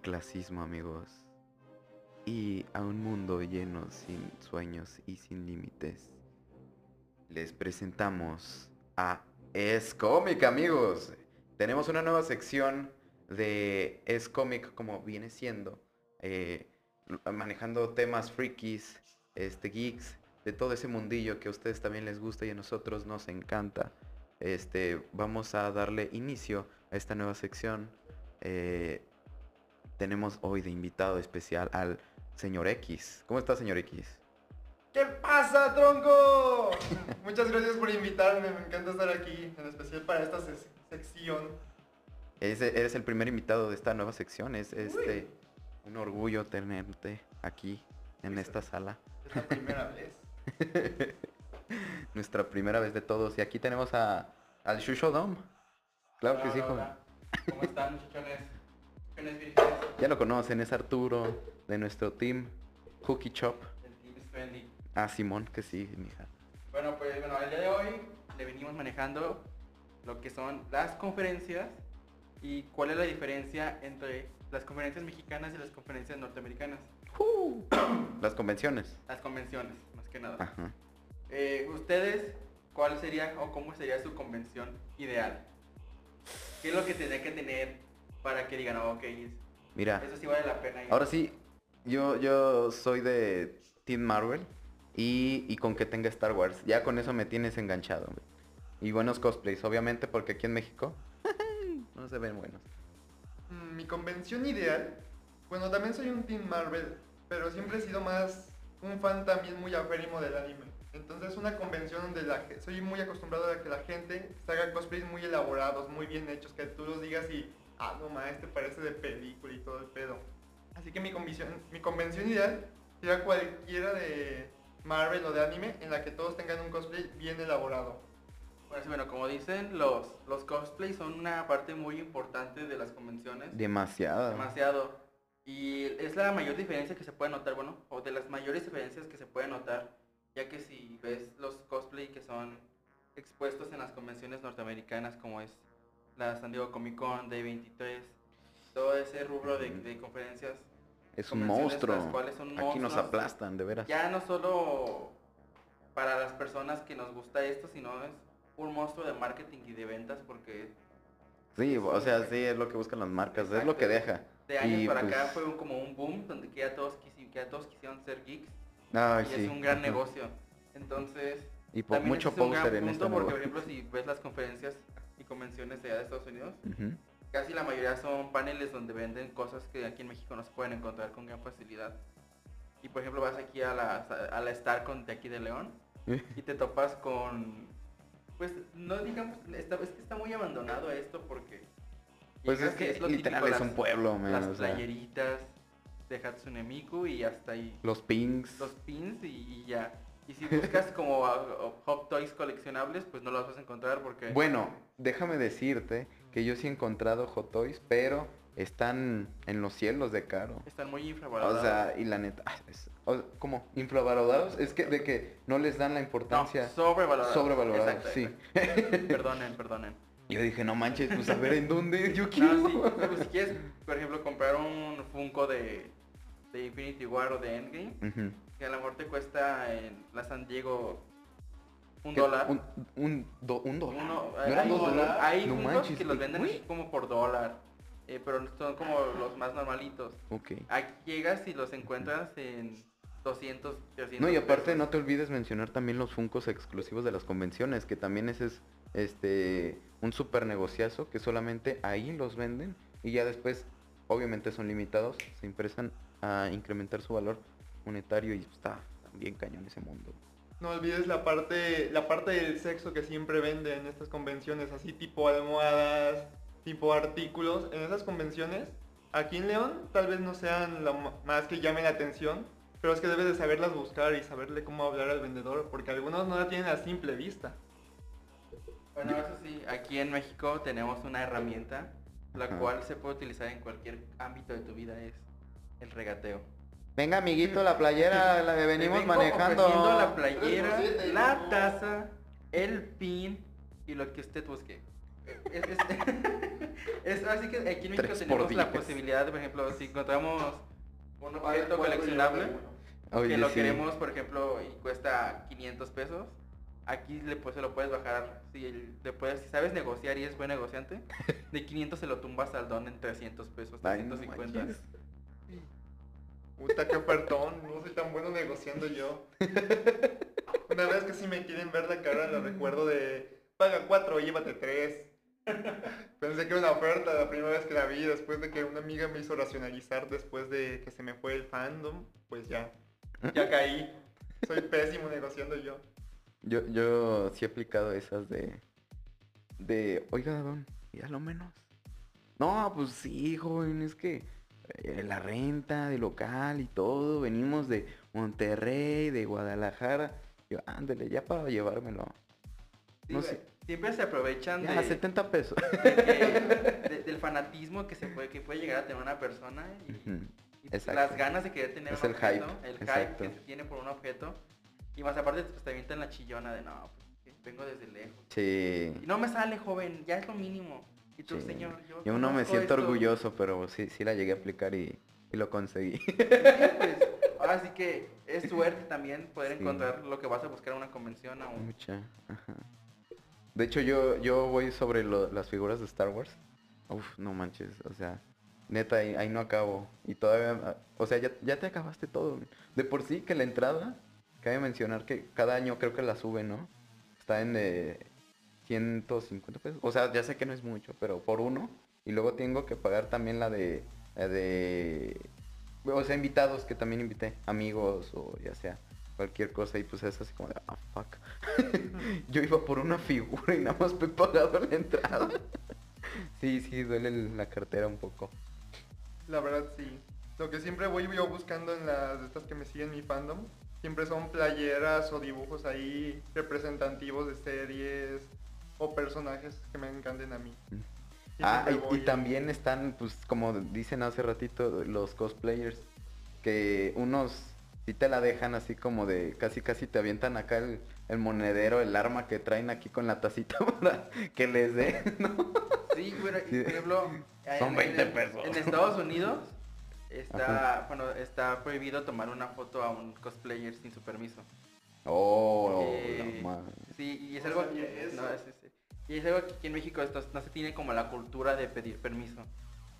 [0.00, 1.08] clasismo, amigos.
[2.26, 6.10] Y a un mundo lleno sin sueños y sin límites.
[7.28, 11.12] Les presentamos a Es Comic, amigos.
[11.56, 12.90] Tenemos una nueva sección
[13.28, 15.82] de Es Comic como viene siendo.
[16.22, 16.66] eh,
[17.32, 19.00] manejando temas frikis,
[19.34, 23.06] este, geeks, de todo ese mundillo que a ustedes también les gusta y a nosotros
[23.06, 23.92] nos encanta.
[24.38, 27.90] Este, vamos a darle inicio a esta nueva sección.
[28.40, 29.02] Eh,
[30.00, 31.98] tenemos hoy de invitado especial al
[32.34, 33.22] señor X.
[33.26, 34.18] ¿Cómo está, señor X?
[34.94, 36.70] ¿Qué pasa, tronco?
[37.22, 40.56] Muchas gracias por invitarme, me encanta estar aquí, en especial para esta se-
[40.88, 41.48] sección.
[42.40, 44.54] Eres, eres el primer invitado de esta nueva sección.
[44.54, 45.28] Es este,
[45.84, 47.84] un orgullo tenerte aquí
[48.22, 48.96] en esta sala.
[49.26, 49.88] Es la primera
[50.58, 51.14] vez.
[52.14, 53.36] Nuestra primera vez de todos.
[53.36, 54.32] Y aquí tenemos a,
[54.64, 55.36] al Shusho Dom.
[56.20, 56.96] Claro que sí, hola.
[57.50, 58.59] ¿Cómo están, muchachones?
[59.98, 62.46] Ya lo conocen, es Arturo de nuestro team
[63.02, 63.62] Cookie Chop.
[63.82, 64.66] del Team.
[64.94, 66.26] Ah, Simón, que sí, mija.
[66.72, 67.86] Bueno, pues bueno, el día de hoy
[68.38, 69.44] le venimos manejando
[70.06, 71.68] lo que son las conferencias
[72.40, 76.80] y cuál es la diferencia entre las conferencias mexicanas y las conferencias norteamericanas.
[78.22, 78.96] Las convenciones.
[79.08, 80.36] Las convenciones, más que nada.
[80.38, 80.72] Ajá.
[81.28, 82.34] Eh, ¿Ustedes
[82.72, 85.44] cuál sería o cómo sería su convención ideal?
[86.62, 87.76] ¿Qué es lo que tendría que tener
[88.22, 89.04] para que digan, oh, ok,
[89.74, 90.82] Mira, eso sí vale la pena?
[90.84, 90.92] ir"?
[90.92, 91.32] ahora sí,
[91.84, 93.54] yo, yo soy de
[93.84, 94.40] Team Marvel
[94.96, 96.62] y, y con que tenga Star Wars.
[96.66, 98.06] Ya con eso me tienes enganchado.
[98.06, 98.18] güey.
[98.82, 100.94] Y buenos cosplays, obviamente, porque aquí en México
[101.94, 102.60] no se ven buenos.
[103.50, 104.96] Mm, Mi convención ideal,
[105.48, 106.96] bueno, también soy un Team Marvel,
[107.28, 108.48] pero siempre he sido más
[108.82, 110.64] un fan también muy aférrimo del anime.
[110.92, 115.24] Entonces una convención donde la, soy muy acostumbrado a que la gente haga cosplays muy
[115.24, 117.48] elaborados, muy bien hechos, que tú los digas y,
[117.80, 120.18] ah, no ma, este parece de película y todo el pedo.
[120.74, 122.66] Así que mi convención, mi convención ideal
[123.00, 124.50] sería cualquiera de
[124.84, 128.00] Marvel o de anime en la que todos tengan un cosplay bien elaborado.
[128.68, 132.92] Bueno, sí, bueno, como dicen, los, los cosplays son una parte muy importante de las
[132.92, 133.56] convenciones.
[133.56, 134.30] Demasiado.
[134.30, 135.00] Demasiado.
[135.44, 139.08] Y es la mayor diferencia que se puede notar, bueno, o de las mayores diferencias
[139.08, 139.96] que se puede notar,
[140.36, 142.56] ya que si ves los cosplay que son
[143.16, 145.58] expuestos en las convenciones norteamericanas, como es
[146.16, 148.00] la San Diego Comic Con, D23,
[148.74, 150.52] todo ese rubro de, de conferencias,
[151.16, 151.96] Es un monstruo.
[151.96, 153.86] las cuales son Aquí nos aplastan, de veras.
[153.86, 155.10] ya no solo
[155.94, 158.10] para las personas que nos gusta esto, sino es
[158.56, 160.68] un monstruo de marketing y de ventas porque
[161.56, 164.22] Sí, o sea, sí, es lo que buscan las marcas, es lo que deja.
[164.46, 166.94] de años Y, para pues, acá fue un- como un boom donde que ya todos,
[167.02, 168.48] quisi- que ya todos quisieron ser geeks
[168.92, 169.44] Ay, y sí.
[169.44, 169.86] es un gran ajá.
[169.86, 170.24] negocio.
[170.74, 173.60] Entonces, Y por mucho ese es un gran póster en punto este porque, por ejemplo,
[173.62, 174.76] si ves las conferencias
[175.20, 176.54] y convenciones de allá de Estados Unidos,
[177.30, 180.72] casi la mayoría son paneles donde venden cosas que aquí en México no se pueden
[180.72, 181.94] encontrar con gran facilidad.
[182.82, 183.96] Y por ejemplo vas aquí a la,
[184.32, 185.70] a la StarCon de aquí de León
[186.34, 187.68] y te topas con
[188.38, 191.62] pues no digamos está, es que está muy abandonado esto porque
[192.42, 195.40] Pues es que lo literal típico, es un las- pueblo, man, las o sea, playeritas
[196.08, 197.78] de Hatsune Miku y hasta ahí.
[197.82, 198.58] Los pings.
[198.58, 199.92] los pins y, y ya
[200.30, 204.00] y si buscas como a- a Hot Toys coleccionables pues no los vas a encontrar
[204.02, 209.72] porque Bueno, déjame decirte que yo sí he encontrado Hot Toys, pero están en los
[209.74, 210.62] cielos de caro.
[210.66, 213.66] están muy infravalorados O sea, y la neta, ah, es, o- ¿cómo?
[213.74, 214.58] ¿Infravalorados?
[214.58, 216.68] Es que de que no les dan la no, importancia.
[216.68, 218.28] sobrevalorados sobrevalorados, Exacto, sí.
[219.08, 219.94] perdonen perdonen
[220.28, 222.54] Yo dije, no manches, pues a ver en dónde yo quiero.
[222.54, 225.90] No, sí, pues, si quieres, por ejemplo, comprar un Funko de,
[226.52, 227.94] de Infinity War o de Endgame,
[228.58, 231.00] que a lo mejor te cuesta en la San Diego
[232.02, 232.20] un ¿Qué?
[232.20, 232.46] dólar.
[232.50, 232.60] Un,
[232.96, 234.02] un, do- un dólar.
[234.04, 235.14] Uno- ¿No eran hay, dos dólares?
[235.20, 237.58] hay no Funkos manches, que los venden como por dólar,
[238.08, 240.12] eh, pero son como los más normalitos.
[240.30, 240.52] Ok.
[240.68, 242.82] Aquí llegas y los encuentras en
[243.22, 244.78] 200, 300 No, y aparte pesos.
[244.78, 248.62] no te olvides mencionar también los funcos exclusivos de las convenciones, que también ese es
[248.94, 253.66] este un super negociazo que solamente ahí los venden y ya después
[254.08, 257.38] obviamente son limitados, se impresan a incrementar su valor
[257.84, 258.80] monetario y está
[259.14, 260.12] bien cañón ese mundo.
[260.60, 264.92] No olvides la parte, la parte del sexo que siempre venden en estas convenciones, así
[264.92, 266.26] tipo almohadas,
[266.64, 267.72] tipo artículos.
[267.72, 268.68] En esas convenciones,
[269.12, 270.94] aquí en León, tal vez no sean lo
[271.24, 272.44] más que llamen la atención,
[272.82, 276.28] pero es que debes de saberlas buscar y saberle cómo hablar al vendedor, porque algunos
[276.28, 277.54] no la tienen a simple vista.
[278.94, 281.90] Bueno, eso sí, aquí en México tenemos una herramienta
[282.34, 285.14] la cual se puede utilizar en cualquier ámbito de tu vida, es
[285.80, 286.40] el regateo.
[286.96, 289.68] Venga amiguito, la playera la que venimos vengo manejando.
[289.98, 292.10] la playera, 3x7, la taza,
[292.52, 293.44] el pin
[293.86, 294.82] y lo que usted busque.
[295.52, 295.78] Es- es-
[297.04, 300.42] Es así que aquí en México tenemos la posibilidad, por ejemplo, si encontramos
[301.20, 302.48] un objeto ¿cuál coleccionable?
[303.12, 303.54] Oye, que lo sí.
[303.54, 306.26] queremos, por ejemplo, y cuesta 500 pesos,
[306.86, 310.36] aquí le, pues, se lo puedes bajar, si, le puedes, si sabes negociar y eres
[310.36, 311.00] buen negociante,
[311.52, 314.78] de 500 se lo tumbas al don en 300 pesos, Ay, no 350.
[316.60, 317.62] Puta, qué ofertón.
[317.62, 319.26] No soy tan bueno negociando yo.
[320.68, 324.52] Una vez que sí me quieren ver la cara, lo recuerdo de paga cuatro, llévate
[324.52, 325.06] tres.
[326.20, 328.80] Pensé que era una oferta la primera vez que la vi, después de que una
[328.80, 332.70] amiga me hizo racionalizar después de que se me fue el fandom, pues ya,
[333.34, 333.90] ya caí.
[334.46, 335.78] Soy pésimo negociando yo.
[336.42, 338.60] Yo, yo sí he aplicado esas de...
[339.58, 341.52] De, oiga, don, y a lo menos.
[342.38, 344.24] No, pues sí, joven, es que
[345.04, 350.12] la renta de local y todo, venimos de Monterrey, de Guadalajara.
[350.48, 352.06] Yo, ándele, ya para llevármelo.
[353.08, 353.40] No sé.
[353.66, 355.56] Siempre se aprovechan Ya, de, 70 pesos.
[355.84, 359.64] de que- de- del fanatismo que se puede que puede llegar a tener una persona
[359.88, 361.00] y, Exacto.
[361.00, 363.24] las ganas de querer tener Es un el objeto, hype, el exacto.
[363.24, 364.34] hype que se tiene por un objeto
[364.96, 366.90] y más aparte pues te avientan la chillona de no,
[367.22, 368.16] pues, vengo desde lejos.
[368.28, 368.92] Sí.
[369.02, 370.84] Y no me sale joven, ya es lo mínimo.
[371.20, 371.42] Y tú, Sí.
[371.48, 372.82] señor, yo Yo no me siento esto".
[372.82, 374.98] orgulloso, pero sí, sí la llegué a aplicar y,
[375.30, 375.98] y lo conseguí.
[375.98, 376.96] Sí, pues,
[377.38, 379.58] ahora sí que es suerte también poder Sí.
[379.62, 382.00] encontrar lo que vas a buscar en una convención un Mucha.
[382.28, 382.54] ajá.
[383.54, 386.34] De hecho, yo, yo voy sobre lo- las figuras de Star Wars.
[386.88, 388.22] Uf, no manches, o sea,
[388.68, 389.88] neta, ahí, ahí no acabo.
[390.06, 392.40] Y todavía, o sea, ya, ya te acabaste todo.
[392.76, 393.98] De por sí que la entrada,
[394.40, 396.66] cabe mencionar que cada año creo que la sube, ¿no?
[397.18, 398.06] Está en de
[398.70, 399.80] 150 pesos.
[399.82, 401.68] O sea, ya sé que no es mucho, pero por uno.
[402.04, 403.82] Y luego tengo que pagar también la de,
[404.14, 405.20] de,
[405.84, 408.78] o sea, invitados que también invité, amigos o ya sea
[409.16, 411.16] cualquier cosa y pues es así como de, ah, fuck.
[412.30, 415.28] Yo iba por una figura y nada más me he pagado la entrada.
[416.40, 418.30] sí, sí, duele el- la cartera un poco.
[419.28, 419.98] La verdad sí.
[420.38, 423.40] Lo que siempre voy yo buscando en las de estas que me siguen mi fandom,
[423.80, 428.22] siempre son playeras o dibujos ahí representativos de series
[428.80, 430.54] o personajes que me encanten a mí.
[430.72, 435.78] Y Ah, y, y voy- también están, pues como dicen hace ratito, los cosplayers,
[436.42, 437.44] que unos
[437.86, 441.80] sí te la dejan así como de, casi casi te avientan acá el, el monedero,
[441.80, 445.52] el arma que traen aquí con la tacita para que les dé, ¿no?
[445.94, 446.62] Sí, bueno, y Sí.
[446.62, 447.10] por ejemplo,
[447.58, 448.44] Son en- 20 en- pesos.
[448.46, 449.40] En Estados Unidos
[450.08, 454.40] está, bueno, está prohibido tomar una foto a un cosplayer sin su permiso.
[455.04, 456.42] Oh, Eh.
[456.96, 458.16] Sí, y es algo sabía que, eso.
[458.22, 458.59] no, es- es-
[459.10, 461.66] y es algo que aquí en México esto no se tiene como la cultura de
[461.68, 462.44] pedir permiso.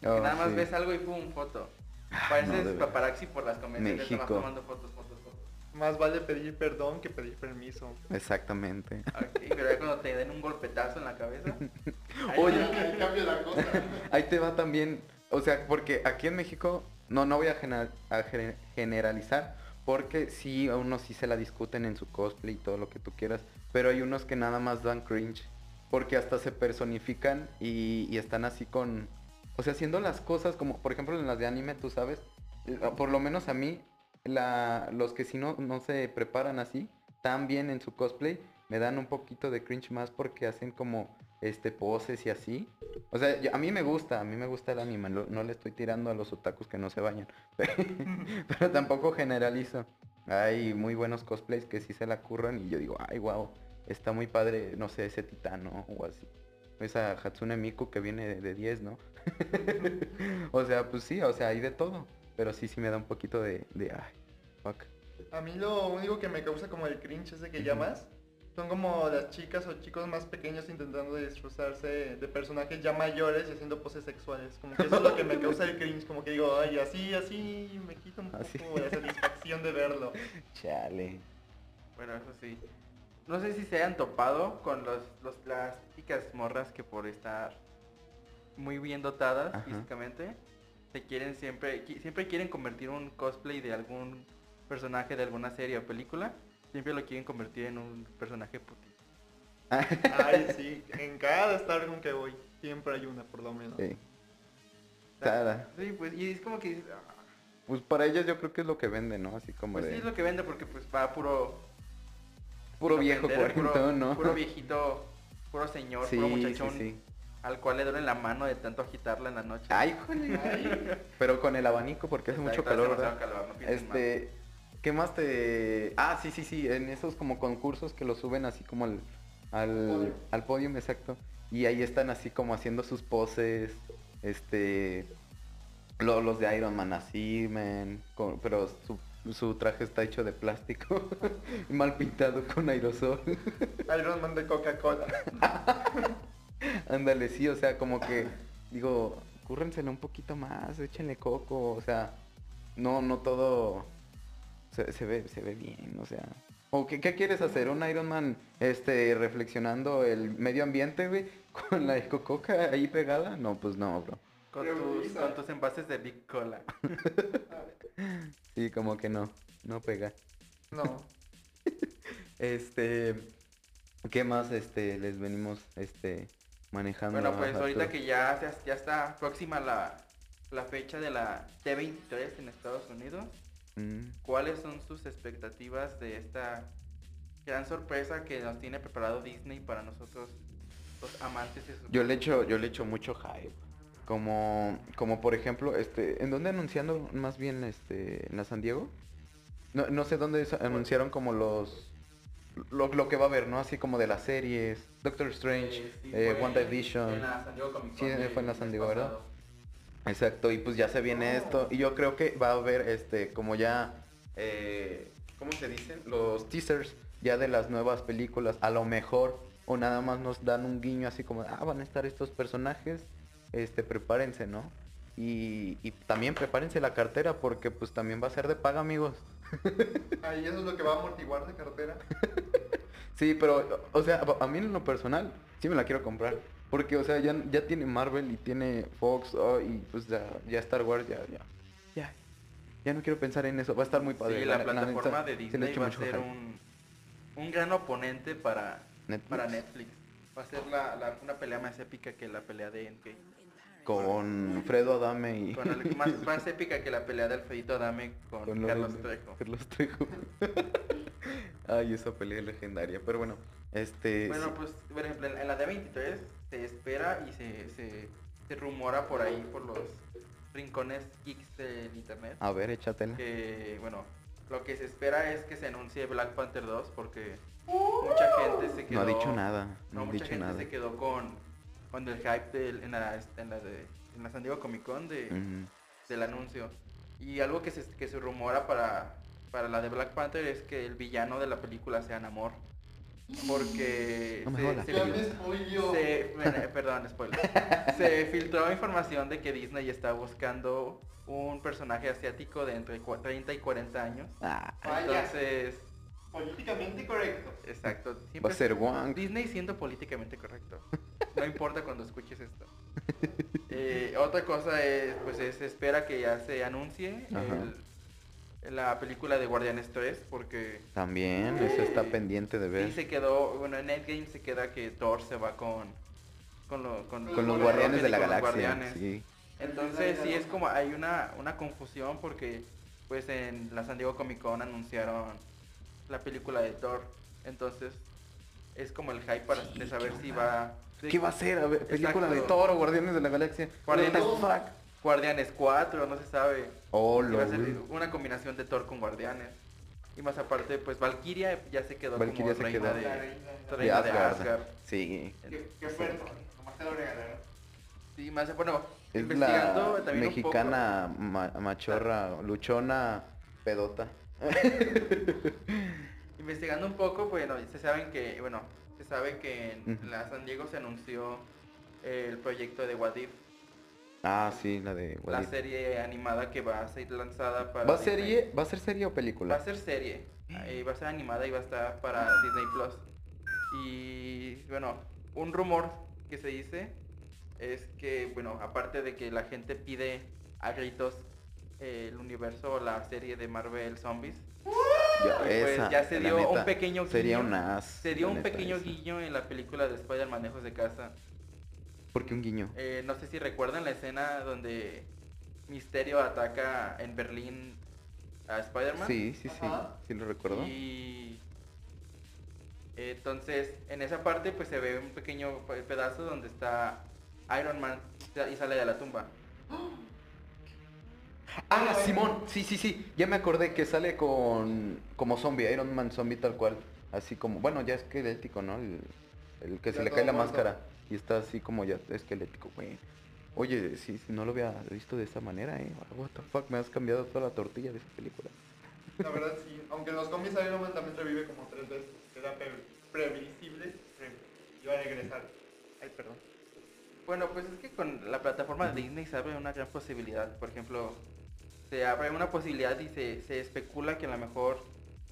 [0.00, 0.54] Que Oh, nada más sí.
[0.56, 1.68] ves algo y pum, foto.
[2.10, 2.86] Ah, Pareces no, de verdad.
[2.86, 4.24] paparazzi por las convenciones, México.
[4.26, 5.38] tomando fotos, fotos, fotos.
[5.74, 7.94] Más vale pedir perdón que pedir permiso.
[8.10, 9.02] Exactamente.
[9.14, 11.54] Ok, pero ya cuando te den un golpetazo en la cabeza.
[12.28, 12.62] ahí Oye.
[12.64, 13.64] Ahí cambia la cosa.
[14.10, 17.90] Ahí te va también, o sea, porque aquí en México, no, no voy a, gener-
[18.08, 22.58] a gener- generalizar, porque sí, a unos sí se la discuten en su cosplay y
[22.58, 25.44] todo lo que tú quieras, pero hay unos que nada más dan cringe,
[25.90, 29.08] porque hasta se personifican y, están así con,
[29.56, 32.20] o sea, haciendo las cosas como, por ejemplo, en las de anime, tú sabes,
[32.66, 33.80] eh, por lo menos a mí,
[34.24, 36.88] los que si no, no se preparan así,
[37.22, 41.16] tan bien en su cosplay, me dan un poquito de cringe más porque hacen como
[41.40, 42.68] este poses y así.
[43.10, 45.52] O sea, a mí me gusta, a mí me gusta el anime, no, no le
[45.52, 47.26] estoy tirando a los otakus que no se bañan.
[48.48, 49.86] Pero tampoco generalizo.
[50.26, 53.50] Hay muy buenos cosplays que sí se la curran y yo digo, ay wow,
[53.90, 56.26] está muy padre, no sé, ese titano o así.
[56.78, 58.98] Esa Hatsune Miku que viene de, de 10, ¿no?
[60.52, 62.06] o sea, pues sí, o sea, hay de todo.
[62.36, 64.14] Pero sí, sí me da un poquito de, de ay,
[64.62, 64.84] fuck.
[65.32, 67.66] A mí lo único que me causa como el cringe ese que Ujú.
[67.66, 68.08] llamas
[68.56, 73.52] son como las chicas o chicos más pequeños intentando disfrazarse de personajes ya mayores y
[73.52, 74.58] haciendo poses sexuales.
[74.60, 77.14] Como que eso es lo que me causa el cringe, como que digo, ay, así,
[77.14, 78.58] así me quita un poco Así.
[78.58, 80.12] la satisfacción de verlo.
[80.54, 81.20] Chale.
[81.96, 82.58] Bueno, eso sí.
[83.26, 87.56] No sé si se hayan topado con los, los, las típicas morras que por estar
[88.56, 89.64] muy bien dotadas Ajá.
[89.64, 90.36] físicamente,
[90.92, 94.24] se quieren siempre, qui- siempre quieren convertir un cosplay de algún
[94.68, 96.32] personaje de alguna serie o película,
[96.72, 98.88] siempre lo quieren convertir en un personaje putito.
[100.26, 103.78] Ay, sí, en cada Star Room que voy, siempre hay una por lo menos.
[103.78, 103.96] Sí.
[105.20, 105.68] Cada.
[105.78, 107.14] Sí, pues, y es como que "Ah,
[107.66, 109.36] Pues para ellas yo creo que es lo que venden, ¿no?
[109.36, 111.69] Así como pues de sí es lo que vende porque pues va puro...
[112.80, 114.14] puro viejo vender, puro- cuarentón, ¿no?
[114.16, 115.04] Puro viejito,
[115.52, 117.00] puro señor, sí, puro muchachón, sí.
[117.42, 119.66] al cual le duele la mano de tanto agitarla en la noche.
[119.68, 120.36] Ay, jole.
[121.18, 123.30] Pero con el abanico porque hace mucho calor, demasiado ¿verdad?
[123.32, 123.96] calor, no pienses mal.
[123.98, 124.30] Este,
[124.82, 125.92] ¿qué más te...?
[125.96, 129.00] Ah, sí, sí, sí, en esos como concursos que lo suben así como al,
[129.52, 130.14] al, Podio.
[130.32, 131.16] al podium, exacto.
[131.52, 133.72] Y ahí están así como haciendo sus poses.
[134.22, 135.06] Este.
[135.98, 138.00] lo- los de Iron Man así, man.
[138.14, 138.98] con- pero su,
[139.30, 141.08] su traje está hecho de plástico.
[141.68, 143.20] mal pintado con aerosol.
[143.98, 145.06] Iron Man de Coca-Cola.
[146.88, 148.26] Ándale, sí, o sea, como que.
[148.70, 151.72] Digo, cúrrenselo un poquito más, échenle coco.
[151.72, 152.14] O sea,
[152.76, 153.84] no, no todo.
[154.72, 156.24] Se, se ve, se ve bien, o sea.
[156.70, 157.68] ¿O qué, qué quieres hacer?
[157.68, 161.26] ¿Un Iron Man este, reflexionando el medio ambiente, güey?
[161.52, 163.36] ¿Con la coca ahí pegada?
[163.36, 164.18] No, pues no, bro.
[164.52, 166.62] Con tus, con tus envases de Big Cola.
[168.60, 169.30] Sí, como que no,
[169.62, 170.12] no pega.
[170.70, 171.02] No.
[172.38, 173.14] Este,
[174.10, 176.28] ¿qué más este les venimos este
[176.72, 177.20] manejando?
[177.20, 180.04] Bueno, pues ahorita que ya, se- ya está próxima la,
[180.50, 183.24] la fecha de la T23 en Estados Unidos,
[183.76, 186.64] Mm, ¿cuáles son sus expectativas de esta
[187.46, 190.28] gran sorpresa que nos tiene preparado Disney para nosotros,
[191.00, 193.69] los amantes de sus Yo le echo, yo le echo mucho hype.
[194.10, 198.88] Como, como por ejemplo, este, ¿en dónde anunciando más bien este, en la San Diego?
[199.72, 201.88] No, no sé dónde anunciaron como los
[202.72, 203.60] lo, lo que va a haber, ¿no?
[203.60, 207.14] Así como de las series, Doctor Strange, Eh, sí, eh, fue WandaVision.
[207.14, 209.12] En la San Diego Comic Sí, Con fue en la San Diego, ¿verdad?
[210.06, 211.68] Exacto, y pues ya se viene esto.
[211.70, 213.94] Y yo creo que va a haber este, como ya,
[214.34, 216.02] eh, ¿cómo se dicen?
[216.04, 218.58] Los teasers ya de las nuevas películas.
[218.60, 221.84] A lo mejor, o nada más nos dan un guiño así como, ah, van a
[221.84, 223.06] estar estos personajes,
[223.52, 224.70] este, prepárense, ¿no?
[225.16, 229.16] Y, y también prepárense la cartera porque pues también va a ser de paga, amigos.
[230.22, 231.96] Ahí eso es lo que va a amortiguar de cartera.
[233.16, 235.30] Sí, pero, o sea, a mí en lo personal,
[235.60, 236.36] sí me la quiero comprar.
[236.70, 240.58] Porque, o sea, ya, ya tiene Marvel y tiene Fox, oh, y pues ya, ya
[240.60, 241.40] Star Wars, ya, ya,
[241.94, 242.14] ya.
[242.82, 244.40] Ya no quiero pensar en eso, va a estar muy padre.
[244.40, 246.58] Sí, la, plataforma de Disney va a ser un,
[247.36, 249.28] un gran oponente para Netflix.
[249.28, 249.90] para Netflix.
[250.38, 253.18] Va a ser la, la- una pelea más épica que la pelea de Endgame.
[253.84, 255.54] Con Fredo Adame y...
[255.54, 258.96] Con el- más, más épica que la pelea de Alfredito Adame con, con lo Carlos
[259.02, 259.34] Trejo.
[259.38, 260.06] Carlos Trejo.
[261.68, 263.00] Ay, esa pelea es legendaria.
[263.04, 263.36] Pero bueno,
[263.72, 264.28] este...
[264.28, 264.52] Bueno, sí.
[264.56, 266.16] pues, por ejemplo, en, la D23
[266.50, 268.08] se espera y se, se,
[268.48, 269.78] se rumora por ahí, por los
[270.52, 273.16] rincones geeks del internet, A ver, échatela.
[273.16, 274.04] que, bueno,
[274.50, 278.84] lo que se espera es que se anuncie Black Panther 2 porque mucha gente se
[278.86, 279.00] quedó...
[279.04, 280.58] No ha dicho nada, no No, ha mucha dicho gente nada.
[280.58, 281.30] se quedó con,
[281.90, 285.08] con el hype del- en, la, en, la de, en la San Diego Comic Con
[285.08, 285.28] de,
[286.08, 286.70] del anuncio.
[287.18, 289.14] Y algo que se, que se rumora para,
[289.50, 292.52] para la de Black Panther es que el villano de la película sea Namor.
[293.46, 294.64] Porque No me se-
[296.72, 297.38] perdón, spoiler.
[298.32, 303.58] Filtró información de que Disney está buscando un personaje asiático de entre cua- 30 y
[303.58, 304.28] 40 años.
[304.40, 305.20] Ah, Vaya.
[305.22, 305.80] Entonces,
[306.32, 307.50] Políticamente correcto.
[307.66, 308.16] exacto.
[308.44, 309.14] va a ser Wang.
[309.14, 310.80] Disney siendo políticamente correcto.
[311.36, 312.66] No importa cuando escuches esto.
[313.70, 319.46] Eh, otra cosa es, pues es- espera que ya se anuncie el- la película de
[319.46, 322.92] Guardianes 3 porque También, eso está Eh, pendiente de ver.
[322.92, 325.88] se quedó, bueno en Endgame se queda que Thor se va con
[326.68, 328.40] con, lo- con, Con los guardianes de la galaxia.
[328.50, 328.94] guardianes.
[328.94, 329.22] Sí.
[329.60, 332.62] Entonces sí es como hay una, una confusión porque
[333.08, 335.26] pues en la San Diego Comic Con anunciaron
[336.10, 337.02] la película de Thor.
[337.44, 337.92] Entonces
[338.74, 341.58] es como el hype para de saber si va ¿Qué va a ser?
[341.58, 342.54] A ver, película de Exacto.
[342.54, 343.68] Toro, Guardianes de la Galaxia.
[343.86, 344.22] Guardianes?
[345.02, 346.68] Guardianes 4, no se sabe.
[346.90, 347.80] Oh, Si va a lo ser vi.
[347.88, 349.48] una combinación de Thor con Guardianes.
[350.16, 352.94] Y más aparte, pues Valkyria ya se quedó Valkyria como se reina quedó.
[352.94, 353.76] de, reina.
[353.78, 354.32] De Asgard.
[354.34, 354.60] Asgard.
[354.84, 355.34] Sí.
[355.48, 356.18] Qué, qué fuerte.
[356.58, 357.36] Nomás te lo regalaron.
[358.16, 358.82] Sí, más bueno,
[359.14, 363.22] Es investigando la también mexicana ma- machorra, luchona,
[363.64, 364.06] pedota.
[366.38, 368.62] investigando un poco, bueno, se saben que, bueno,
[368.98, 371.38] se sabe que en la San Diego se anunció
[372.02, 373.30] el proyecto de What If,
[374.22, 375.50] Ah, sí, la de la What If.
[375.50, 378.14] serie animada que va a ser lanzada para ¿Va Disney.
[378.16, 379.56] serie, ¿Va a ser serie o Va película?
[379.56, 382.98] a ser serie, eh, va a ser animada y va a estar para Disney Plus.
[383.82, 384.98] Y bueno,
[385.34, 385.90] un rumor
[386.28, 386.92] que se dice
[387.58, 390.22] es que, bueno, aparte de que la gente pide
[390.58, 391.18] a gritos
[391.80, 394.36] el universo o la serie de Marvel Zombies,
[394.72, 397.48] pues esa, ya se dio un pequeño Sería guiño.
[397.48, 397.84] un as.
[397.84, 398.84] se dio un pequeño esa.
[398.84, 401.12] guiño en la película de Spider-Man Lejos de Casa.
[402.12, 402.70] ¿Por qué un guiño?
[402.76, 405.04] Eh, no sé si recuerdan la escena donde
[405.68, 407.76] Misterio ataca en Berlín
[408.48, 409.06] a Spider-Man.
[409.06, 409.58] Sí, sí, sí.
[409.66, 409.96] Ajá.
[410.08, 410.64] Sí lo recuerdo.
[410.66, 411.38] Y
[412.96, 416.98] entonces en esa parte pues se ve un pequeño pe- pedazo donde está
[417.58, 417.98] Iron Man
[418.52, 419.26] y sale de la tumba.
[421.68, 422.44] Ah, Simón.
[422.46, 423.06] Sí, sí, sí.
[423.16, 426.76] Ya me acordé que sale con como zombie, Iron Man zombie tal cual.
[427.12, 428.76] Así como, bueno, ya es esquelético, ¿no?
[428.76, 429.00] El,
[429.62, 430.52] el que se Ya le cae la muerto.
[430.52, 430.80] máscara.
[431.10, 432.96] y está así como ya esquelético, güey.
[433.56, 435.92] Oye, si no lo había visto de esa manera, eh.
[436.16, 438.48] What the fuck, me has cambiado toda la tortilla de esa película.
[439.18, 442.54] La verdad sí, aunque en los cómics Iron Man también revive como tres veces, era
[442.54, 442.70] pre-
[443.12, 444.30] previsible, pre-
[444.84, 445.42] iba a regresar.
[446.00, 446.34] Ay, perdón.
[447.26, 450.56] Bueno, pues es que con la plataforma de Disney se abre una gran posibilidad.
[450.58, 451.12] Por ejemplo,
[451.90, 454.78] se abre una posibilidad y se, se especula que a lo mejor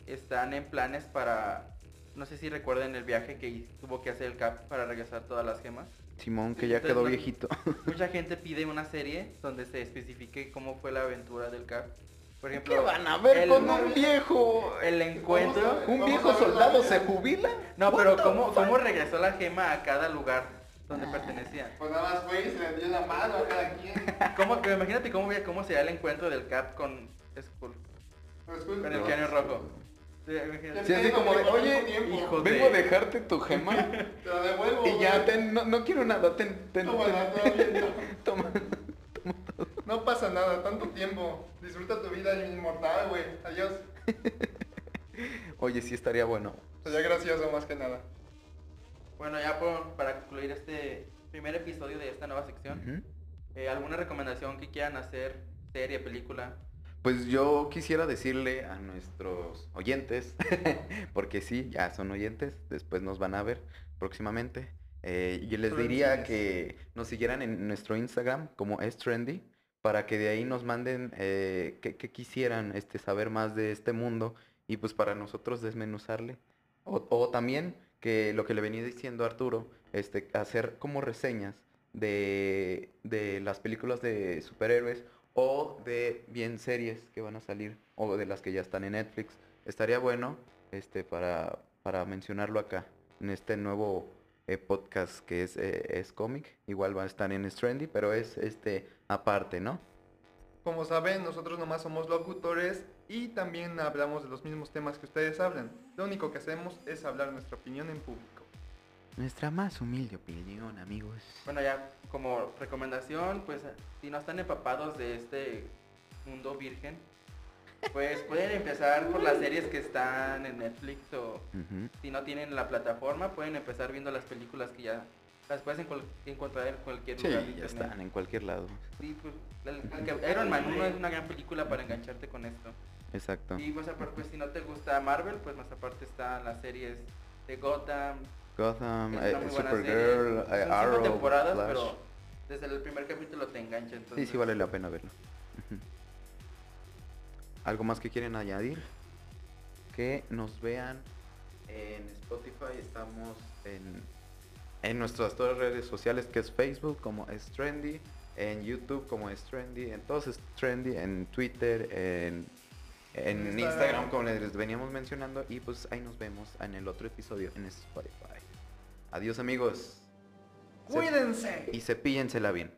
[0.07, 1.69] están en planes para...
[2.17, 5.47] No sé si recuerden el viaje que tuvo que hacer el Cap para regresar todas
[5.47, 5.87] las gemas.
[6.17, 7.49] Simón, que Sí, ya entonces quedó viejito.
[7.87, 11.87] Mucha gente pide una serie donde se especifique cómo fue la aventura del Cap.
[12.41, 14.73] Por ejemplo, ¿Qué van a ver el- con un viejo?
[14.83, 15.81] el encuentro...
[15.87, 17.51] ¿Un viejo soldado se jubila?
[17.77, 18.53] No, pero ¿cómo?
[18.53, 20.58] ¿cómo regresó la gema a cada lugar
[20.89, 21.71] donde pertenecía?
[21.79, 23.95] Pues nada más fue y se le dio la mano a cada quien.
[24.37, 27.09] ¿Cómo, pero imagínate cómo, cómo sería el encuentro del Cap con
[27.41, 27.75] Skull,
[28.47, 29.63] Pues, pues, con el cráneo rojo.
[30.27, 30.37] Sí,
[30.95, 33.75] así como de, oye, hijo vengo a de- dejarte tu gema
[34.25, 34.87] Te la devuelvo.
[34.87, 38.45] y ya, ten, no, no quiero nada, ten, ten, Tómala, ten, todo bien, toma.
[39.87, 41.49] No pasa nada, tanto tiempo.
[41.63, 43.23] Disfruta tu vida inmortal, güey.
[43.43, 43.73] Adiós.
[45.61, 46.55] Oye, sí estaría bueno.
[46.85, 48.01] Sería gracioso más que nada.
[49.19, 53.05] Bueno, ya por- para concluir este primer episodio de esta nueva sección,
[53.55, 56.57] eh, ¿alguna recomendación que quieran hacer, serie, película?
[57.03, 60.35] Pues yo quisiera decirle a nuestros oyentes,
[61.13, 63.63] porque sí, ya son oyentes, después nos van a ver
[63.99, 64.73] próximamente.
[65.03, 69.43] eh, yo les diría que nos siguieran en nuestro Instagram como es trendy,
[69.81, 73.93] para que de ahí nos manden eh, que, que quisieran este, saber más de este
[73.93, 74.35] mundo
[74.67, 76.37] y pues para nosotros desmenuzarle.
[76.85, 81.55] O, o también que lo que le venía diciendo Arturo, este, hacer como reseñas
[81.93, 88.17] de, de las películas de superhéroes o de bien series que van a salir o
[88.17, 89.39] de las que ya están en Netflix.
[89.65, 90.37] Estaría bueno
[90.73, 92.87] este para, para mencionarlo acá
[93.21, 94.07] en este nuevo
[94.47, 96.57] eh, podcast que es, eh, es cómic.
[96.67, 99.79] Igual va a estar en Strandy, pero es este aparte, ¿no?
[100.65, 105.41] Como saben, nosotros nomás somos locutores y también hablamos de los mismos temas que ustedes
[105.41, 105.71] hablan.
[105.97, 108.45] Lo único que hacemos es hablar nuestra opinión en público.
[109.17, 111.17] Nuestra más humilde opinión, amigos.
[111.45, 113.63] Bueno, ya como recomendación, pues
[114.01, 115.65] si no están empapados de este
[116.27, 116.97] mundo virgen,
[117.93, 121.41] pues pueden empezar por las series que están en Netflix o
[122.03, 125.05] si no tienen la plataforma, pueden empezar viendo las películas que ya
[125.49, 125.85] las puedes
[126.27, 128.67] encontrar en cualquier Sí, lugar de ya están en cualquier lado.
[129.01, 132.45] Sí, pues, el- el que- Iron Man 1 es una gran película para engancharte con
[132.45, 132.71] esto.
[133.13, 133.59] Exacto.
[133.59, 136.97] Y más aparte, pues si no te gusta Marvel, pues más aparte están las series
[137.47, 138.19] de Gotham,
[138.57, 141.69] Gotham, es eh, Supergirl, eh, Son Arrow, cinco temporadas, Flash.
[141.69, 141.97] pero
[142.49, 143.91] desde el primer capítulo te engancha.
[143.91, 145.11] Sí, Entonces, sí vale la pena verlo.
[147.65, 148.83] ¿Algo más que quieren añadir?
[149.95, 150.99] Que nos vean
[151.69, 154.03] en Spotify, estamos en,
[154.83, 158.01] en nuestras todas redes sociales que es Facebook como es Trendy,
[158.37, 162.47] en YouTube como es Trendy, en todos es Trendy, en Twitter, en,
[163.15, 163.59] en Instagram.
[163.73, 167.67] Instagram como les veníamos mencionando y pues ahí nos vemos en el otro episodio en
[167.67, 168.41] Spotify.
[169.11, 170.01] Adiós amigos.
[170.89, 171.69] Se- ¡Cuídense!
[171.73, 172.71] y cepíllensela bien.